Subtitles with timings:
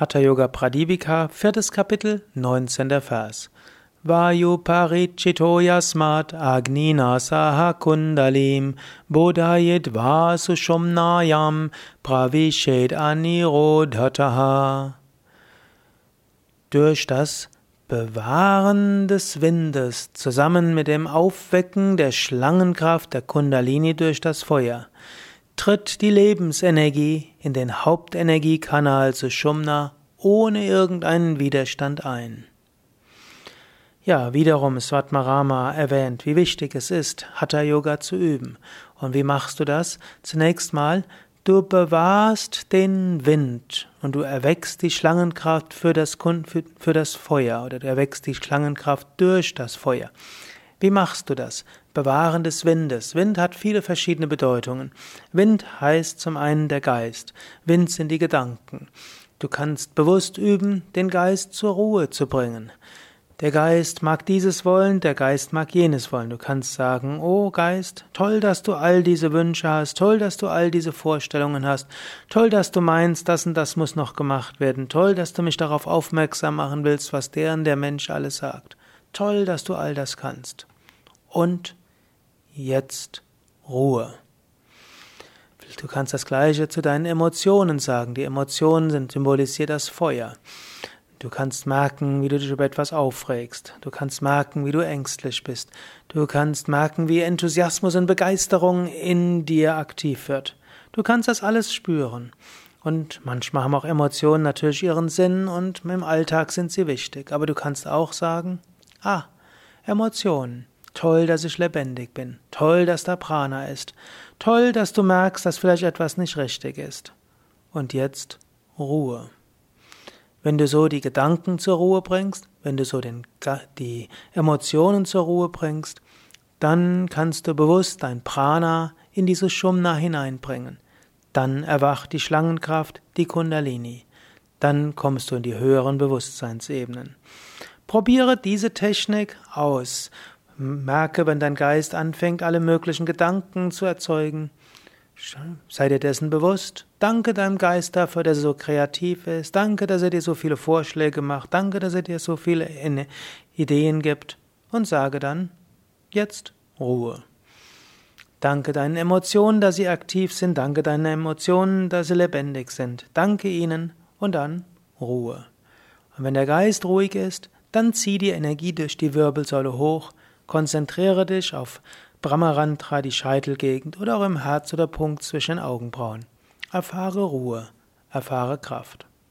[0.00, 3.00] Hatha Yoga Pradipika, viertes Kapitel, 19.
[3.00, 3.48] Vers.
[4.06, 8.76] Vayu parichito yasmat agnina saha kundalim
[9.10, 11.72] bodhayit vasushomnayam
[12.04, 14.94] pravished anirodhataha.
[16.70, 17.48] Durch das
[17.88, 24.86] Bewahren des Windes zusammen mit dem Aufwecken der Schlangenkraft der Kundalini durch das Feuer
[25.58, 32.44] tritt die Lebensenergie in den Hauptenergiekanal Sushumna ohne irgendeinen Widerstand ein.
[34.04, 38.56] Ja, wiederum Svatmarama erwähnt, wie wichtig es ist, Hatha Yoga zu üben.
[38.94, 39.98] Und wie machst du das?
[40.22, 41.04] Zunächst mal,
[41.42, 46.16] du bewahrst den Wind und du erweckst die Schlangenkraft für das,
[46.78, 50.10] für, das Feuer oder du erweckst die Schlangenkraft durch das Feuer.
[50.80, 51.64] Wie machst du das?
[51.92, 53.16] Bewahren des Windes.
[53.16, 54.92] Wind hat viele verschiedene Bedeutungen.
[55.32, 57.34] Wind heißt zum einen der Geist.
[57.64, 58.88] Wind sind die Gedanken.
[59.40, 62.70] Du kannst bewusst üben, den Geist zur Ruhe zu bringen.
[63.40, 66.30] Der Geist mag dieses wollen, der Geist mag jenes wollen.
[66.30, 70.46] Du kannst sagen, oh Geist, toll, dass du all diese Wünsche hast, toll, dass du
[70.46, 71.88] all diese Vorstellungen hast,
[72.28, 75.56] toll, dass du meinst, das und das muss noch gemacht werden, toll, dass du mich
[75.56, 78.76] darauf aufmerksam machen willst, was der und der Mensch alles sagt.
[79.12, 80.67] Toll, dass du all das kannst.
[81.28, 81.76] Und
[82.54, 83.22] jetzt
[83.68, 84.14] Ruhe.
[85.80, 88.14] Du kannst das Gleiche zu deinen Emotionen sagen.
[88.14, 90.34] Die Emotionen sind symbolisiert das Feuer.
[91.18, 93.74] Du kannst merken, wie du dich über etwas aufregst.
[93.80, 95.70] Du kannst merken, wie du ängstlich bist.
[96.06, 100.56] Du kannst merken, wie Enthusiasmus und Begeisterung in dir aktiv wird.
[100.92, 102.32] Du kannst das alles spüren.
[102.84, 107.32] Und manchmal haben auch Emotionen natürlich ihren Sinn und im Alltag sind sie wichtig.
[107.32, 108.60] Aber du kannst auch sagen,
[109.02, 109.24] ah,
[109.84, 110.67] Emotionen.
[110.94, 112.38] Toll, dass ich lebendig bin.
[112.50, 113.94] Toll, dass da Prana ist.
[114.38, 117.12] Toll, dass du merkst, dass vielleicht etwas nicht richtig ist.
[117.72, 118.38] Und jetzt
[118.78, 119.30] Ruhe.
[120.42, 123.26] Wenn du so die Gedanken zur Ruhe bringst, wenn du so den,
[123.78, 126.00] die Emotionen zur Ruhe bringst,
[126.60, 130.78] dann kannst du bewusst dein Prana in diese Shumna hineinbringen.
[131.32, 134.06] Dann erwacht die Schlangenkraft, die Kundalini.
[134.60, 137.16] Dann kommst du in die höheren Bewusstseinsebenen.
[137.86, 140.10] Probiere diese Technik aus.
[140.58, 144.50] Merke, wenn dein Geist anfängt, alle möglichen Gedanken zu erzeugen.
[145.68, 146.86] Sei dir dessen bewusst.
[146.98, 149.56] Danke deinem Geist dafür, dass er so kreativ ist.
[149.56, 151.54] Danke, dass er dir so viele Vorschläge macht.
[151.54, 152.68] Danke, dass er dir so viele
[153.54, 154.36] Ideen gibt.
[154.70, 155.50] Und sage dann,
[156.10, 157.22] jetzt Ruhe.
[158.40, 160.58] Danke deinen Emotionen, dass sie aktiv sind.
[160.58, 163.06] Danke deinen Emotionen, dass sie lebendig sind.
[163.14, 164.64] Danke ihnen und dann
[165.00, 165.46] Ruhe.
[166.16, 170.12] Und wenn der Geist ruhig ist, dann zieh die Energie durch die Wirbelsäule hoch
[170.48, 171.82] Konzentriere dich auf
[172.22, 176.24] Brahmarantra, die Scheitelgegend oder auch im Herz oder Punkt zwischen den Augenbrauen.
[176.72, 177.68] Erfahre Ruhe,
[178.10, 179.07] erfahre Kraft.